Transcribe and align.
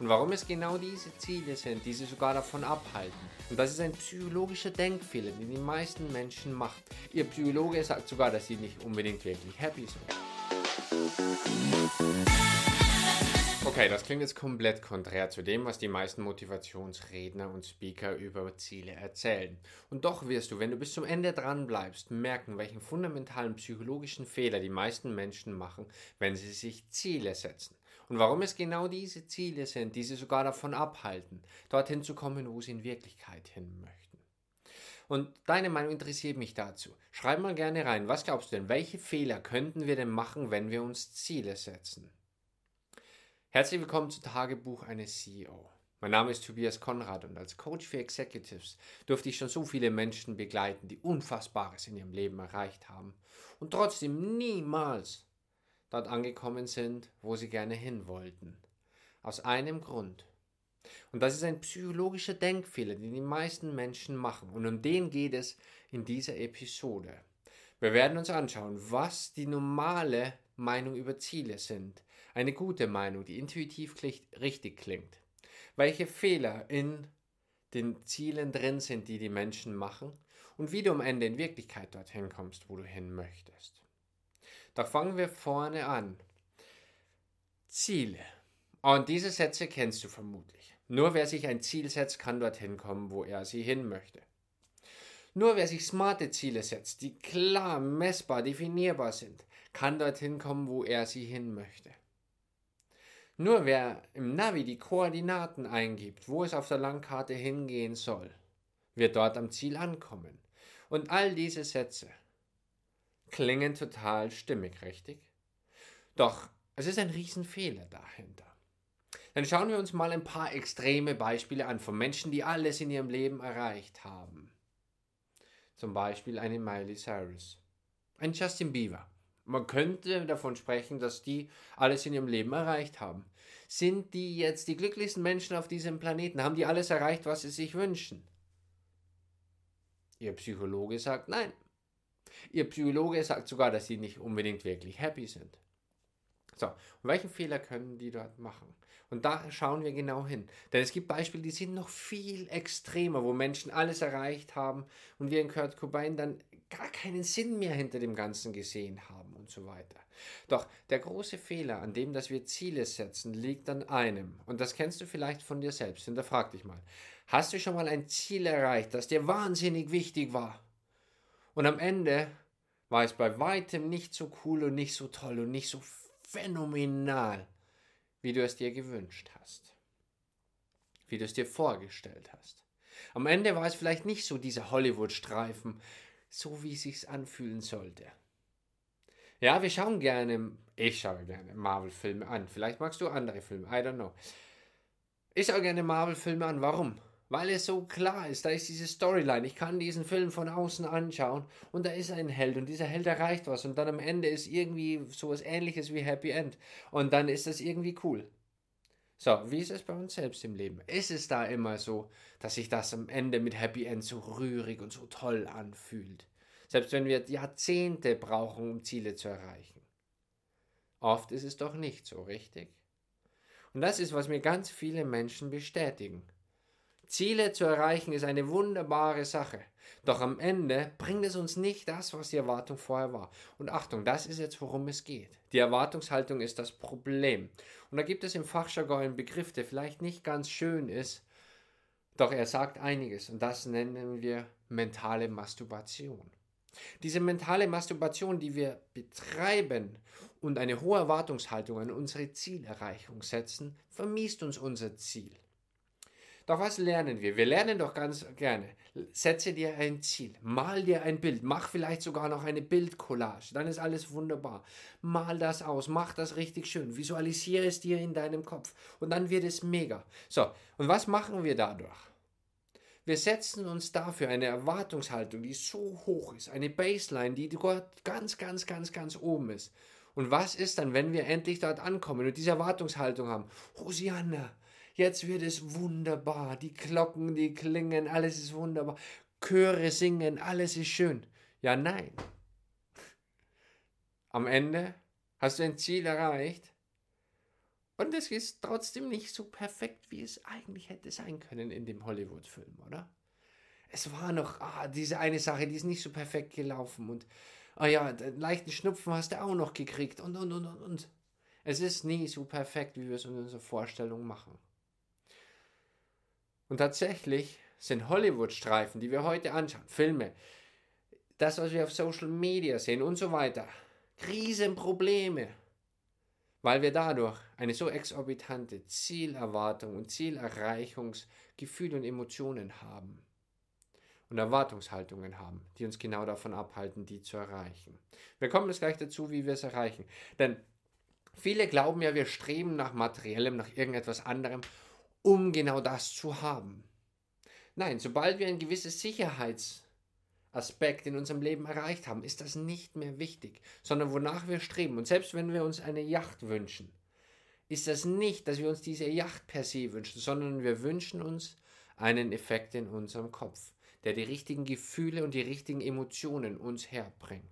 Und 0.00 0.08
warum 0.08 0.32
es 0.32 0.46
genau 0.46 0.76
diese 0.76 1.16
Ziele 1.18 1.54
sind, 1.54 1.84
die 1.84 1.92
sie 1.92 2.06
sogar 2.06 2.34
davon 2.34 2.64
abhalten. 2.64 3.12
Und 3.48 3.58
das 3.58 3.70
ist 3.70 3.80
ein 3.80 3.92
psychologischer 3.92 4.70
Denkfehler, 4.70 5.30
den 5.30 5.50
die 5.50 5.56
meisten 5.56 6.10
Menschen 6.12 6.52
machen. 6.52 6.82
Ihr 7.12 7.24
Psychologe 7.24 7.84
sagt 7.84 8.08
sogar, 8.08 8.32
dass 8.32 8.48
sie 8.48 8.56
nicht 8.56 8.82
unbedingt 8.84 9.24
wirklich 9.24 9.58
happy 9.58 9.86
sind. 9.86 10.02
Okay, 13.64 13.88
das 13.88 14.02
klingt 14.02 14.20
jetzt 14.20 14.34
komplett 14.34 14.82
konträr 14.82 15.30
zu 15.30 15.42
dem, 15.42 15.64
was 15.64 15.78
die 15.78 15.88
meisten 15.88 16.22
Motivationsredner 16.22 17.48
und 17.50 17.64
Speaker 17.64 18.14
über 18.16 18.56
Ziele 18.56 18.92
erzählen. 18.92 19.56
Und 19.90 20.04
doch 20.04 20.28
wirst 20.28 20.50
du, 20.50 20.58
wenn 20.58 20.70
du 20.70 20.76
bis 20.76 20.92
zum 20.92 21.04
Ende 21.04 21.32
dran 21.32 21.66
bleibst, 21.66 22.10
merken, 22.10 22.58
welchen 22.58 22.80
fundamentalen 22.80 23.56
psychologischen 23.56 24.26
Fehler 24.26 24.60
die 24.60 24.68
meisten 24.68 25.14
Menschen 25.14 25.52
machen, 25.54 25.86
wenn 26.18 26.36
sie 26.36 26.52
sich 26.52 26.88
Ziele 26.90 27.34
setzen. 27.34 27.74
Und 28.08 28.18
warum 28.18 28.42
es 28.42 28.56
genau 28.56 28.88
diese 28.88 29.26
Ziele 29.26 29.66
sind, 29.66 29.96
die 29.96 30.04
sie 30.04 30.16
sogar 30.16 30.44
davon 30.44 30.74
abhalten, 30.74 31.42
dorthin 31.68 32.02
zu 32.02 32.14
kommen, 32.14 32.48
wo 32.50 32.60
sie 32.60 32.72
in 32.72 32.84
Wirklichkeit 32.84 33.48
hin 33.48 33.80
möchten. 33.80 34.18
Und 35.06 35.28
deine 35.46 35.70
Meinung 35.70 35.92
interessiert 35.92 36.36
mich 36.36 36.54
dazu. 36.54 36.90
Schreib 37.10 37.38
mal 37.38 37.54
gerne 37.54 37.84
rein, 37.84 38.08
was 38.08 38.24
glaubst 38.24 38.52
du 38.52 38.56
denn, 38.56 38.68
welche 38.68 38.98
Fehler 38.98 39.40
könnten 39.40 39.86
wir 39.86 39.96
denn 39.96 40.10
machen, 40.10 40.50
wenn 40.50 40.70
wir 40.70 40.82
uns 40.82 41.12
Ziele 41.12 41.56
setzen? 41.56 42.10
Herzlich 43.50 43.80
willkommen 43.80 44.10
zu 44.10 44.20
Tagebuch 44.20 44.82
eines 44.82 45.22
CEO. 45.22 45.70
Mein 46.00 46.10
Name 46.10 46.32
ist 46.32 46.44
Tobias 46.44 46.80
Konrad 46.80 47.24
und 47.24 47.38
als 47.38 47.56
Coach 47.56 47.86
für 47.86 47.98
Executives 47.98 48.76
durfte 49.06 49.28
ich 49.28 49.38
schon 49.38 49.48
so 49.48 49.64
viele 49.64 49.90
Menschen 49.90 50.36
begleiten, 50.36 50.88
die 50.88 50.98
Unfassbares 50.98 51.86
in 51.86 51.96
ihrem 51.96 52.12
Leben 52.12 52.38
erreicht 52.38 52.88
haben 52.88 53.14
und 53.60 53.70
trotzdem 53.70 54.36
niemals 54.36 55.24
dort 55.94 56.08
angekommen 56.08 56.66
sind, 56.66 57.08
wo 57.22 57.36
sie 57.36 57.48
gerne 57.48 57.74
hin 57.74 58.06
wollten. 58.08 58.56
Aus 59.22 59.40
einem 59.40 59.80
Grund. 59.80 60.26
Und 61.12 61.20
das 61.20 61.34
ist 61.34 61.44
ein 61.44 61.60
psychologischer 61.60 62.34
Denkfehler, 62.34 62.96
den 62.96 63.12
die 63.12 63.20
meisten 63.20 63.74
Menschen 63.74 64.16
machen. 64.16 64.50
Und 64.50 64.66
um 64.66 64.82
den 64.82 65.08
geht 65.08 65.34
es 65.34 65.56
in 65.92 66.04
dieser 66.04 66.36
Episode. 66.36 67.14
Wir 67.78 67.92
werden 67.92 68.18
uns 68.18 68.28
anschauen, 68.28 68.76
was 68.90 69.32
die 69.32 69.46
normale 69.46 70.34
Meinung 70.56 70.96
über 70.96 71.18
Ziele 71.18 71.58
sind, 71.58 72.02
eine 72.34 72.52
gute 72.52 72.88
Meinung, 72.88 73.24
die 73.24 73.38
intuitiv 73.38 73.94
richtig 74.02 74.76
klingt. 74.76 75.20
Welche 75.76 76.06
Fehler 76.06 76.68
in 76.68 77.06
den 77.72 78.04
Zielen 78.04 78.50
drin 78.50 78.80
sind, 78.80 79.06
die 79.06 79.18
die 79.18 79.28
Menschen 79.28 79.74
machen 79.76 80.12
und 80.56 80.72
wie 80.72 80.82
du 80.82 80.90
am 80.90 81.00
Ende 81.00 81.26
in 81.26 81.38
Wirklichkeit 81.38 81.94
dorthin 81.94 82.28
kommst, 82.28 82.68
wo 82.68 82.76
du 82.76 82.84
hin 82.84 83.14
möchtest. 83.14 83.83
Doch 84.74 84.86
fangen 84.88 85.16
wir 85.16 85.28
vorne 85.28 85.86
an. 85.86 86.16
Ziele. 87.68 88.18
Und 88.82 89.08
diese 89.08 89.30
Sätze 89.30 89.66
kennst 89.66 90.04
du 90.04 90.08
vermutlich. 90.08 90.74
Nur 90.88 91.14
wer 91.14 91.26
sich 91.26 91.46
ein 91.46 91.62
Ziel 91.62 91.88
setzt, 91.88 92.18
kann 92.18 92.40
dorthin 92.40 92.76
kommen, 92.76 93.10
wo 93.10 93.24
er 93.24 93.44
sie 93.44 93.62
hin 93.62 93.88
möchte. 93.88 94.20
Nur 95.32 95.56
wer 95.56 95.66
sich 95.66 95.86
smarte 95.86 96.30
Ziele 96.30 96.62
setzt, 96.62 97.02
die 97.02 97.18
klar, 97.18 97.80
messbar, 97.80 98.42
definierbar 98.42 99.12
sind, 99.12 99.44
kann 99.72 99.98
dorthin 99.98 100.38
kommen, 100.38 100.68
wo 100.68 100.84
er 100.84 101.06
sie 101.06 101.24
hin 101.24 101.54
möchte. 101.54 101.90
Nur 103.36 103.64
wer 103.64 104.02
im 104.12 104.36
Navi 104.36 104.62
die 104.64 104.78
Koordinaten 104.78 105.66
eingibt, 105.66 106.28
wo 106.28 106.44
es 106.44 106.54
auf 106.54 106.68
der 106.68 106.78
Landkarte 106.78 107.34
hingehen 107.34 107.96
soll, 107.96 108.32
wird 108.94 109.16
dort 109.16 109.36
am 109.36 109.50
Ziel 109.50 109.76
ankommen. 109.76 110.38
Und 110.88 111.10
all 111.10 111.34
diese 111.34 111.64
Sätze 111.64 112.08
klingen 113.34 113.74
total 113.74 114.30
stimmig, 114.30 114.80
richtig? 114.82 115.28
Doch 116.14 116.48
es 116.76 116.86
ist 116.86 117.00
ein 117.00 117.10
Riesenfehler 117.10 117.86
dahinter. 117.86 118.46
Dann 119.34 119.44
schauen 119.44 119.68
wir 119.68 119.78
uns 119.78 119.92
mal 119.92 120.12
ein 120.12 120.22
paar 120.22 120.54
extreme 120.54 121.16
Beispiele 121.16 121.66
an 121.66 121.80
von 121.80 121.98
Menschen, 121.98 122.30
die 122.30 122.44
alles 122.44 122.80
in 122.80 122.90
ihrem 122.90 123.10
Leben 123.10 123.40
erreicht 123.40 124.04
haben. 124.04 124.52
Zum 125.74 125.92
Beispiel 125.92 126.38
eine 126.38 126.60
Miley 126.60 126.94
Cyrus, 126.94 127.60
ein 128.18 128.32
Justin 128.32 128.70
Bieber, 128.70 129.10
man 129.44 129.66
könnte 129.66 130.24
davon 130.26 130.54
sprechen, 130.54 131.00
dass 131.00 131.24
die 131.24 131.50
alles 131.76 132.06
in 132.06 132.12
ihrem 132.14 132.28
Leben 132.28 132.52
erreicht 132.52 133.00
haben. 133.00 133.26
Sind 133.66 134.14
die 134.14 134.38
jetzt 134.38 134.68
die 134.68 134.76
glücklichsten 134.76 135.24
Menschen 135.24 135.56
auf 135.56 135.66
diesem 135.66 135.98
Planeten? 135.98 136.40
Haben 136.40 136.54
die 136.54 136.66
alles 136.66 136.90
erreicht, 136.90 137.26
was 137.26 137.42
sie 137.42 137.50
sich 137.50 137.74
wünschen? 137.74 138.24
Ihr 140.20 140.32
Psychologe 140.34 141.00
sagt 141.00 141.28
nein. 141.28 141.52
Ihr 142.50 142.68
Psychologe 142.68 143.22
sagt 143.22 143.48
sogar, 143.48 143.70
dass 143.70 143.86
sie 143.86 143.96
nicht 143.96 144.18
unbedingt 144.18 144.64
wirklich 144.64 145.00
happy 145.00 145.26
sind. 145.26 145.58
So, 146.56 146.66
und 146.66 146.74
welchen 147.02 147.30
Fehler 147.30 147.58
können 147.58 147.98
die 147.98 148.10
dort 148.10 148.38
machen? 148.38 148.74
Und 149.10 149.24
da 149.24 149.50
schauen 149.50 149.84
wir 149.84 149.92
genau 149.92 150.26
hin. 150.26 150.48
Denn 150.72 150.82
es 150.82 150.90
gibt 150.90 151.08
Beispiele, 151.08 151.42
die 151.42 151.50
sind 151.50 151.74
noch 151.74 151.88
viel 151.88 152.48
extremer, 152.48 153.22
wo 153.22 153.32
Menschen 153.32 153.70
alles 153.70 154.02
erreicht 154.02 154.56
haben 154.56 154.86
und 155.18 155.30
wir 155.30 155.40
in 155.40 155.48
Kurt 155.48 155.76
Cobain 155.76 156.16
dann 156.16 156.38
gar 156.70 156.88
keinen 156.90 157.22
Sinn 157.22 157.58
mehr 157.58 157.74
hinter 157.74 158.00
dem 158.00 158.14
Ganzen 158.14 158.52
gesehen 158.52 159.08
haben 159.08 159.36
und 159.36 159.50
so 159.50 159.66
weiter. 159.66 160.00
Doch 160.48 160.66
der 160.90 161.00
große 161.00 161.38
Fehler, 161.38 161.80
an 161.80 161.92
dem, 161.92 162.12
dass 162.12 162.30
wir 162.30 162.46
Ziele 162.46 162.86
setzen, 162.86 163.34
liegt 163.34 163.68
an 163.68 163.82
einem. 163.84 164.40
Und 164.46 164.60
das 164.60 164.74
kennst 164.74 165.00
du 165.00 165.06
vielleicht 165.06 165.42
von 165.42 165.60
dir 165.60 165.72
selbst. 165.72 166.06
Hinterfrag 166.06 166.50
dich 166.50 166.64
mal. 166.64 166.80
Hast 167.26 167.52
du 167.52 167.60
schon 167.60 167.74
mal 167.74 167.88
ein 167.88 168.08
Ziel 168.08 168.46
erreicht, 168.46 168.94
das 168.94 169.08
dir 169.08 169.26
wahnsinnig 169.26 169.90
wichtig 169.90 170.32
war? 170.32 170.63
Und 171.54 171.66
am 171.66 171.78
Ende 171.78 172.30
war 172.88 173.04
es 173.04 173.12
bei 173.12 173.38
weitem 173.38 173.88
nicht 173.88 174.14
so 174.14 174.30
cool 174.44 174.64
und 174.64 174.74
nicht 174.74 174.94
so 174.94 175.08
toll 175.08 175.38
und 175.38 175.50
nicht 175.50 175.68
so 175.68 175.82
phänomenal, 176.28 177.46
wie 178.22 178.32
du 178.32 178.42
es 178.42 178.56
dir 178.56 178.72
gewünscht 178.72 179.30
hast. 179.40 179.74
Wie 181.06 181.18
du 181.18 181.24
es 181.24 181.32
dir 181.32 181.46
vorgestellt 181.46 182.32
hast. 182.32 182.64
Am 183.14 183.26
Ende 183.26 183.54
war 183.54 183.66
es 183.66 183.74
vielleicht 183.74 184.04
nicht 184.04 184.24
so 184.24 184.38
dieser 184.38 184.70
Hollywood-Streifen, 184.70 185.80
so 186.28 186.62
wie 186.62 186.74
es 186.74 186.82
sich 186.82 187.08
anfühlen 187.08 187.60
sollte. 187.60 188.10
Ja, 189.40 189.62
wir 189.62 189.70
schauen 189.70 190.00
gerne, 190.00 190.52
ich 190.76 191.00
schaue 191.00 191.24
gerne 191.26 191.54
Marvel-Filme 191.54 192.26
an. 192.26 192.48
Vielleicht 192.48 192.80
magst 192.80 193.00
du 193.00 193.08
andere 193.08 193.40
Filme, 193.40 193.66
I 193.68 193.82
don't 193.82 193.94
know. 193.94 194.12
Ich 195.34 195.46
schaue 195.46 195.62
gerne 195.62 195.82
Marvel-Filme 195.82 196.46
an. 196.46 196.60
Warum? 196.60 196.98
Weil 197.30 197.50
es 197.50 197.66
so 197.66 197.84
klar 197.84 198.28
ist, 198.28 198.44
da 198.44 198.50
ist 198.50 198.68
diese 198.68 198.86
Storyline. 198.86 199.46
Ich 199.46 199.54
kann 199.54 199.78
diesen 199.78 200.04
Film 200.04 200.30
von 200.30 200.48
außen 200.48 200.84
anschauen 200.84 201.46
und 201.72 201.86
da 201.86 201.90
ist 201.90 202.10
ein 202.10 202.28
Held 202.28 202.56
und 202.56 202.66
dieser 202.66 202.84
Held 202.84 203.06
erreicht 203.06 203.46
was 203.46 203.64
und 203.64 203.76
dann 203.78 203.88
am 203.88 203.98
Ende 203.98 204.28
ist 204.28 204.46
irgendwie 204.46 205.06
sowas 205.08 205.40
ähnliches 205.42 205.92
wie 205.92 206.00
Happy 206.00 206.30
End 206.30 206.58
und 206.90 207.12
dann 207.12 207.28
ist 207.28 207.46
das 207.46 207.60
irgendwie 207.60 207.96
cool. 208.04 208.30
So, 209.16 209.40
wie 209.46 209.60
ist 209.60 209.70
es 209.70 209.82
bei 209.82 209.94
uns 209.94 210.14
selbst 210.14 210.44
im 210.44 210.54
Leben? 210.54 210.80
Ist 210.86 211.10
es 211.10 211.28
da 211.28 211.44
immer 211.44 211.78
so, 211.78 212.10
dass 212.40 212.56
sich 212.56 212.68
das 212.68 212.92
am 212.92 213.08
Ende 213.08 213.40
mit 213.40 213.58
Happy 213.58 213.86
End 213.86 214.04
so 214.04 214.18
rührig 214.18 214.82
und 214.82 214.92
so 214.92 215.06
toll 215.06 215.46
anfühlt? 215.46 216.26
Selbst 216.68 216.92
wenn 216.92 217.06
wir 217.06 217.24
Jahrzehnte 217.30 218.16
brauchen, 218.16 218.70
um 218.70 218.84
Ziele 218.84 219.14
zu 219.14 219.28
erreichen. 219.28 219.80
Oft 221.00 221.32
ist 221.32 221.44
es 221.44 221.56
doch 221.56 221.74
nicht 221.74 222.06
so, 222.06 222.22
richtig? 222.22 222.74
Und 223.72 223.80
das 223.80 223.98
ist, 223.98 224.12
was 224.12 224.28
mir 224.28 224.40
ganz 224.40 224.70
viele 224.70 225.04
Menschen 225.04 225.50
bestätigen. 225.50 226.22
Ziele 227.06 227.52
zu 227.52 227.64
erreichen 227.64 228.12
ist 228.12 228.24
eine 228.24 228.48
wunderbare 228.48 229.24
Sache. 229.24 229.60
Doch 230.04 230.20
am 230.20 230.38
Ende 230.38 230.92
bringt 230.98 231.24
es 231.24 231.36
uns 231.36 231.56
nicht 231.56 231.88
das, 231.88 232.12
was 232.12 232.30
die 232.30 232.36
Erwartung 232.36 232.76
vorher 232.76 233.12
war. 233.12 233.30
Und 233.58 233.70
Achtung, 233.70 234.04
das 234.04 234.26
ist 234.26 234.38
jetzt, 234.38 234.60
worum 234.60 234.88
es 234.88 235.04
geht. 235.04 235.30
Die 235.52 235.58
Erwartungshaltung 235.58 236.40
ist 236.40 236.58
das 236.58 236.72
Problem. 236.72 237.48
Und 237.90 237.96
da 237.96 238.02
gibt 238.02 238.24
es 238.24 238.34
im 238.34 238.44
Fachjargon 238.44 239.02
einen 239.02 239.16
Begriff, 239.16 239.52
der 239.52 239.64
vielleicht 239.64 240.02
nicht 240.02 240.24
ganz 240.24 240.50
schön 240.50 240.88
ist, 240.88 241.24
doch 242.16 242.32
er 242.32 242.46
sagt 242.46 242.78
einiges. 242.78 243.30
Und 243.30 243.40
das 243.40 243.66
nennen 243.66 244.20
wir 244.20 244.46
mentale 244.68 245.28
Masturbation. 245.28 246.30
Diese 247.02 247.20
mentale 247.20 247.66
Masturbation, 247.66 248.40
die 248.40 248.54
wir 248.54 248.80
betreiben 248.94 249.96
und 250.40 250.58
eine 250.58 250.80
hohe 250.80 250.98
Erwartungshaltung 250.98 251.78
an 251.78 251.90
unsere 251.90 252.32
Zielerreichung 252.32 253.22
setzen, 253.22 253.76
vermiest 253.88 254.42
uns 254.42 254.58
unser 254.58 254.96
Ziel. 254.96 255.30
Doch 256.46 256.60
was 256.60 256.76
lernen 256.78 257.20
wir? 257.20 257.36
Wir 257.36 257.46
lernen 257.46 257.78
doch 257.78 257.94
ganz 257.94 258.26
gerne. 258.36 258.68
Setze 259.12 259.54
dir 259.54 259.76
ein 259.76 260.02
Ziel, 260.02 260.34
mal 260.42 260.82
dir 260.84 261.02
ein 261.02 261.20
Bild, 261.20 261.42
mach 261.42 261.68
vielleicht 261.68 262.02
sogar 262.02 262.28
noch 262.28 262.44
eine 262.44 262.62
Bildcollage, 262.62 263.52
dann 263.52 263.66
ist 263.66 263.80
alles 263.80 264.12
wunderbar. 264.12 264.62
Mal 265.00 265.36
das 265.38 265.62
aus, 265.62 265.88
mach 265.88 266.12
das 266.12 266.36
richtig 266.36 266.66
schön, 266.66 266.96
visualisiere 266.96 267.66
es 267.66 267.80
dir 267.80 267.98
in 267.98 268.14
deinem 268.14 268.44
Kopf 268.44 268.72
und 269.00 269.10
dann 269.10 269.30
wird 269.30 269.42
es 269.42 269.64
mega. 269.64 270.04
So, 270.28 270.46
und 270.76 270.86
was 270.86 271.08
machen 271.08 271.42
wir 271.42 271.56
dadurch? 271.56 271.90
Wir 273.04 273.16
setzen 273.16 273.66
uns 273.66 273.90
dafür 273.90 274.28
eine 274.28 274.46
Erwartungshaltung, 274.46 275.42
die 275.42 275.54
so 275.54 276.02
hoch 276.06 276.32
ist, 276.34 276.48
eine 276.50 276.70
Baseline, 276.70 277.34
die 277.34 277.48
ganz, 278.04 278.38
ganz, 278.38 278.64
ganz, 278.64 278.92
ganz 278.92 279.16
oben 279.16 279.50
ist. 279.50 279.72
Und 280.14 280.30
was 280.30 280.54
ist 280.54 280.78
dann, 280.78 280.92
wenn 280.94 281.12
wir 281.12 281.26
endlich 281.26 281.58
dort 281.58 281.80
ankommen 281.80 282.26
und 282.26 282.36
diese 282.36 282.50
Erwartungshaltung 282.50 283.26
haben? 283.26 283.46
Hosianna, 283.76 284.52
jetzt 284.94 285.26
wird 285.26 285.42
es 285.42 285.74
wunderbar. 285.74 286.56
Die 286.56 286.72
Glocken, 286.72 287.34
die 287.34 287.54
klingen, 287.54 288.08
alles 288.08 288.38
ist 288.38 288.54
wunderbar. 288.54 288.96
Chöre 289.40 289.90
singen, 289.90 290.38
alles 290.38 290.76
ist 290.76 290.88
schön. 290.88 291.26
Ja, 291.60 291.76
nein. 291.76 292.12
Am 294.30 294.46
Ende 294.46 294.94
hast 295.38 295.58
du 295.58 295.62
ein 295.62 295.78
Ziel 295.78 296.06
erreicht 296.06 296.74
Und 297.96 298.14
es 298.14 298.30
ist 298.30 298.62
trotzdem 298.62 299.08
nicht 299.08 299.32
so 299.32 299.44
perfekt, 299.44 300.10
wie 300.10 300.22
es 300.22 300.44
eigentlich 300.44 300.88
hätte 300.88 301.10
sein 301.10 301.38
können 301.38 301.70
in 301.70 301.86
dem 301.86 302.04
Hollywood-Film, 302.04 302.78
oder? 302.86 303.08
Es 303.90 304.10
war 304.10 304.32
noch 304.32 304.60
ah, 304.60 304.88
diese 304.88 305.20
eine 305.20 305.38
Sache, 305.38 305.68
die 305.68 305.76
ist 305.76 305.84
nicht 305.84 306.02
so 306.02 306.10
perfekt 306.10 306.54
gelaufen 306.54 307.10
und 307.10 307.26
ah 307.76 307.86
ja, 307.86 308.12
den 308.12 308.40
leichten 308.40 308.72
Schnupfen 308.72 309.12
hast 309.12 309.32
du 309.32 309.40
auch 309.40 309.54
noch 309.54 309.72
gekriegt 309.72 310.20
und 310.20 310.36
und 310.36 310.52
und 310.52 310.66
und 310.66 310.82
und. 310.82 311.08
Es 311.62 311.80
ist 311.80 312.04
nie 312.04 312.26
so 312.26 312.44
perfekt, 312.44 312.96
wie 312.96 313.08
wir 313.08 313.16
es 313.16 313.24
in 313.24 313.38
unserer 313.38 313.60
Vorstellung 313.60 314.24
machen. 314.26 314.58
Und 316.68 316.78
tatsächlich 316.78 317.58
sind 317.78 318.08
Hollywood-Streifen, 318.08 319.00
die 319.00 319.10
wir 319.10 319.22
heute 319.22 319.52
anschauen, 319.52 319.84
Filme, 319.86 320.32
das, 321.38 321.58
was 321.58 321.72
wir 321.72 321.84
auf 321.84 321.92
Social 321.92 322.28
Media 322.28 322.78
sehen 322.78 323.02
und 323.02 323.16
so 323.16 323.30
weiter, 323.32 323.68
Krisenprobleme, 324.18 325.48
weil 326.62 326.80
wir 326.80 326.92
dadurch 326.92 327.38
eine 327.56 327.74
so 327.74 327.90
exorbitante 327.90 328.86
Zielerwartung 328.86 329.96
und 329.96 330.10
Zielerreichungsgefühle 330.10 331.96
und 331.96 332.04
Emotionen 332.04 332.80
haben 332.80 333.24
und 334.30 334.38
Erwartungshaltungen 334.38 335.38
haben, 335.38 335.60
die 335.78 335.84
uns 335.84 335.98
genau 335.98 336.24
davon 336.24 336.54
abhalten, 336.54 337.04
die 337.04 337.22
zu 337.22 337.36
erreichen. 337.36 337.98
Wir 338.38 338.48
kommen 338.48 338.68
jetzt 338.68 338.78
gleich 338.78 338.96
dazu, 338.96 339.30
wie 339.30 339.44
wir 339.44 339.52
es 339.52 339.62
erreichen. 339.62 340.06
Denn 340.38 340.56
viele 341.34 341.68
glauben 341.68 342.00
ja, 342.02 342.14
wir 342.14 342.26
streben 342.26 342.76
nach 342.76 342.94
materiellem, 342.94 343.56
nach 343.56 343.68
irgendetwas 343.76 344.24
anderem, 344.24 344.62
um 345.24 345.52
genau 345.52 345.80
das 345.80 346.12
zu 346.12 346.42
haben. 346.42 346.84
Nein, 347.76 347.98
sobald 347.98 348.38
wir 348.38 348.46
ein 348.46 348.58
gewisses 348.58 349.00
Sicherheits 349.00 349.82
Aspekt 350.52 351.06
in 351.06 351.16
unserem 351.16 351.40
Leben 351.40 351.66
erreicht 351.66 352.06
haben, 352.06 352.22
ist 352.22 352.40
das 352.40 352.54
nicht 352.54 352.94
mehr 352.94 353.18
wichtig, 353.18 353.60
sondern 353.82 354.12
wonach 354.12 354.46
wir 354.46 354.60
streben. 354.60 354.98
Und 354.98 355.08
selbst 355.08 355.34
wenn 355.34 355.52
wir 355.52 355.64
uns 355.64 355.80
eine 355.80 356.02
Yacht 356.02 356.42
wünschen, 356.42 356.92
ist 357.68 357.88
das 357.88 358.04
nicht, 358.04 358.46
dass 358.46 358.58
wir 358.58 358.68
uns 358.68 358.82
diese 358.82 359.08
Yacht 359.08 359.46
per 359.46 359.64
se 359.64 359.92
wünschen, 359.92 360.20
sondern 360.20 360.62
wir 360.62 360.82
wünschen 360.82 361.22
uns 361.22 361.56
einen 361.96 362.32
Effekt 362.32 362.74
in 362.74 362.86
unserem 362.86 363.32
Kopf, 363.32 363.72
der 364.04 364.12
die 364.12 364.22
richtigen 364.22 364.64
Gefühle 364.64 365.24
und 365.24 365.34
die 365.34 365.40
richtigen 365.40 365.80
Emotionen 365.80 366.58
uns 366.58 366.92
herbringt. 366.92 367.44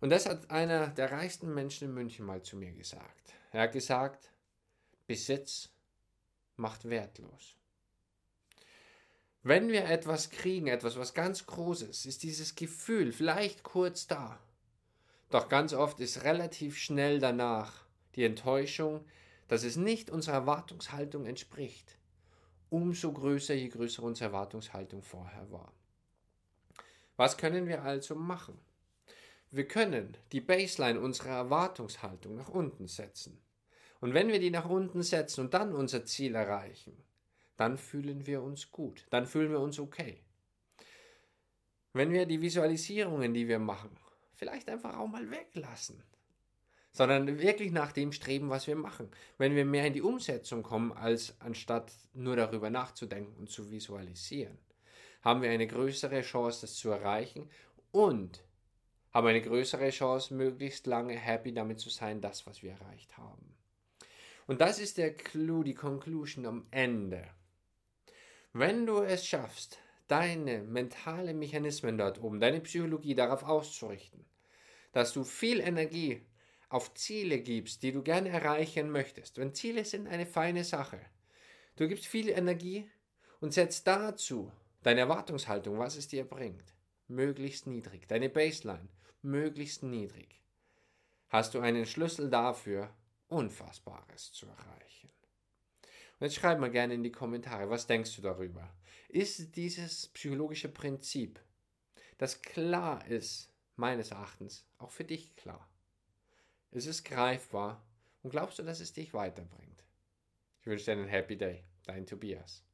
Und 0.00 0.10
das 0.10 0.26
hat 0.26 0.50
einer 0.50 0.88
der 0.88 1.10
reichsten 1.10 1.52
Menschen 1.54 1.88
in 1.88 1.94
München 1.94 2.26
mal 2.26 2.42
zu 2.42 2.56
mir 2.56 2.72
gesagt. 2.72 3.32
Er 3.52 3.62
hat 3.62 3.72
gesagt, 3.72 4.30
Besitz 5.06 5.73
macht 6.56 6.88
wertlos. 6.88 7.56
Wenn 9.42 9.68
wir 9.68 9.84
etwas 9.84 10.30
kriegen, 10.30 10.68
etwas, 10.68 10.96
was 10.96 11.12
ganz 11.12 11.44
Großes, 11.44 12.06
ist 12.06 12.22
dieses 12.22 12.54
Gefühl 12.54 13.12
vielleicht 13.12 13.62
kurz 13.62 14.06
da. 14.06 14.40
Doch 15.28 15.48
ganz 15.48 15.74
oft 15.74 16.00
ist 16.00 16.24
relativ 16.24 16.78
schnell 16.78 17.18
danach 17.18 17.84
die 18.14 18.24
Enttäuschung, 18.24 19.04
dass 19.48 19.64
es 19.64 19.76
nicht 19.76 20.08
unserer 20.08 20.36
Erwartungshaltung 20.36 21.26
entspricht. 21.26 21.98
Umso 22.70 23.12
größer, 23.12 23.54
je 23.54 23.68
größer 23.68 24.02
unsere 24.02 24.30
Erwartungshaltung 24.30 25.02
vorher 25.02 25.50
war. 25.50 25.72
Was 27.16 27.36
können 27.36 27.68
wir 27.68 27.82
also 27.82 28.14
machen? 28.14 28.58
Wir 29.50 29.68
können 29.68 30.16
die 30.32 30.40
Baseline 30.40 30.98
unserer 30.98 31.36
Erwartungshaltung 31.36 32.34
nach 32.34 32.48
unten 32.48 32.88
setzen. 32.88 33.43
Und 34.04 34.12
wenn 34.12 34.28
wir 34.28 34.38
die 34.38 34.50
nach 34.50 34.68
unten 34.68 35.02
setzen 35.02 35.40
und 35.40 35.54
dann 35.54 35.72
unser 35.72 36.04
Ziel 36.04 36.34
erreichen, 36.34 36.94
dann 37.56 37.78
fühlen 37.78 38.26
wir 38.26 38.42
uns 38.42 38.70
gut, 38.70 39.06
dann 39.08 39.24
fühlen 39.24 39.50
wir 39.50 39.60
uns 39.60 39.78
okay. 39.78 40.22
Wenn 41.94 42.12
wir 42.12 42.26
die 42.26 42.42
Visualisierungen, 42.42 43.32
die 43.32 43.48
wir 43.48 43.58
machen, 43.58 43.96
vielleicht 44.34 44.68
einfach 44.68 44.98
auch 44.98 45.06
mal 45.06 45.30
weglassen, 45.30 46.02
sondern 46.92 47.38
wirklich 47.38 47.72
nach 47.72 47.92
dem 47.92 48.12
streben, 48.12 48.50
was 48.50 48.66
wir 48.66 48.76
machen. 48.76 49.08
Wenn 49.38 49.54
wir 49.56 49.64
mehr 49.64 49.86
in 49.86 49.94
die 49.94 50.02
Umsetzung 50.02 50.62
kommen, 50.62 50.92
als 50.92 51.40
anstatt 51.40 51.90
nur 52.12 52.36
darüber 52.36 52.68
nachzudenken 52.68 53.34
und 53.38 53.48
zu 53.48 53.70
visualisieren, 53.70 54.58
haben 55.22 55.40
wir 55.40 55.48
eine 55.48 55.66
größere 55.66 56.20
Chance, 56.20 56.60
das 56.60 56.74
zu 56.74 56.90
erreichen 56.90 57.48
und 57.90 58.44
haben 59.14 59.28
eine 59.28 59.40
größere 59.40 59.88
Chance, 59.88 60.34
möglichst 60.34 60.86
lange 60.86 61.14
happy 61.14 61.54
damit 61.54 61.80
zu 61.80 61.88
sein, 61.88 62.20
das, 62.20 62.46
was 62.46 62.62
wir 62.62 62.72
erreicht 62.72 63.16
haben. 63.16 63.54
Und 64.46 64.60
das 64.60 64.78
ist 64.78 64.98
der 64.98 65.14
Clou, 65.14 65.62
die 65.62 65.74
Conclusion 65.74 66.46
am 66.46 66.66
Ende. 66.70 67.26
Wenn 68.52 68.86
du 68.86 69.02
es 69.02 69.26
schaffst, 69.26 69.78
deine 70.06 70.62
mentalen 70.62 71.38
Mechanismen 71.38 71.98
dort 71.98 72.22
oben, 72.22 72.40
deine 72.40 72.60
Psychologie 72.60 73.14
darauf 73.14 73.42
auszurichten, 73.42 74.24
dass 74.92 75.12
du 75.12 75.24
viel 75.24 75.60
Energie 75.60 76.26
auf 76.68 76.94
Ziele 76.94 77.40
gibst, 77.40 77.82
die 77.82 77.92
du 77.92 78.02
gerne 78.02 78.28
erreichen 78.28 78.90
möchtest. 78.90 79.38
Wenn 79.38 79.54
Ziele 79.54 79.84
sind 79.84 80.08
eine 80.08 80.26
feine 80.26 80.64
Sache. 80.64 81.00
Du 81.76 81.88
gibst 81.88 82.06
viel 82.06 82.28
Energie 82.28 82.88
und 83.40 83.54
setzt 83.54 83.86
dazu 83.86 84.52
deine 84.82 85.00
Erwartungshaltung, 85.00 85.78
was 85.78 85.96
es 85.96 86.08
dir 86.08 86.24
bringt, 86.24 86.74
möglichst 87.08 87.66
niedrig. 87.66 88.06
Deine 88.08 88.28
Baseline, 88.28 88.88
möglichst 89.22 89.82
niedrig. 89.82 90.42
Hast 91.28 91.54
du 91.54 91.60
einen 91.60 91.86
Schlüssel 91.86 92.30
dafür, 92.30 92.94
Unfassbares 93.34 94.32
zu 94.32 94.46
erreichen. 94.46 95.10
Und 95.82 96.26
jetzt 96.26 96.36
schreib 96.36 96.60
mal 96.60 96.70
gerne 96.70 96.94
in 96.94 97.02
die 97.02 97.10
Kommentare, 97.10 97.68
was 97.68 97.88
denkst 97.88 98.14
du 98.14 98.22
darüber? 98.22 98.72
Ist 99.08 99.56
dieses 99.56 100.08
psychologische 100.08 100.68
Prinzip, 100.68 101.40
das 102.16 102.42
klar 102.42 103.04
ist, 103.06 103.52
meines 103.74 104.12
Erachtens, 104.12 104.64
auch 104.78 104.92
für 104.92 105.04
dich 105.04 105.34
klar? 105.34 105.68
Ist 106.70 106.86
es 106.86 107.02
greifbar 107.02 107.84
und 108.22 108.30
glaubst 108.30 108.58
du, 108.58 108.62
dass 108.62 108.80
es 108.80 108.92
dich 108.92 109.12
weiterbringt? 109.14 109.84
Ich 110.60 110.66
wünsche 110.66 110.84
dir 110.84 110.92
einen 110.92 111.08
Happy 111.08 111.36
Day. 111.36 111.64
Dein 111.84 112.06
Tobias. 112.06 112.64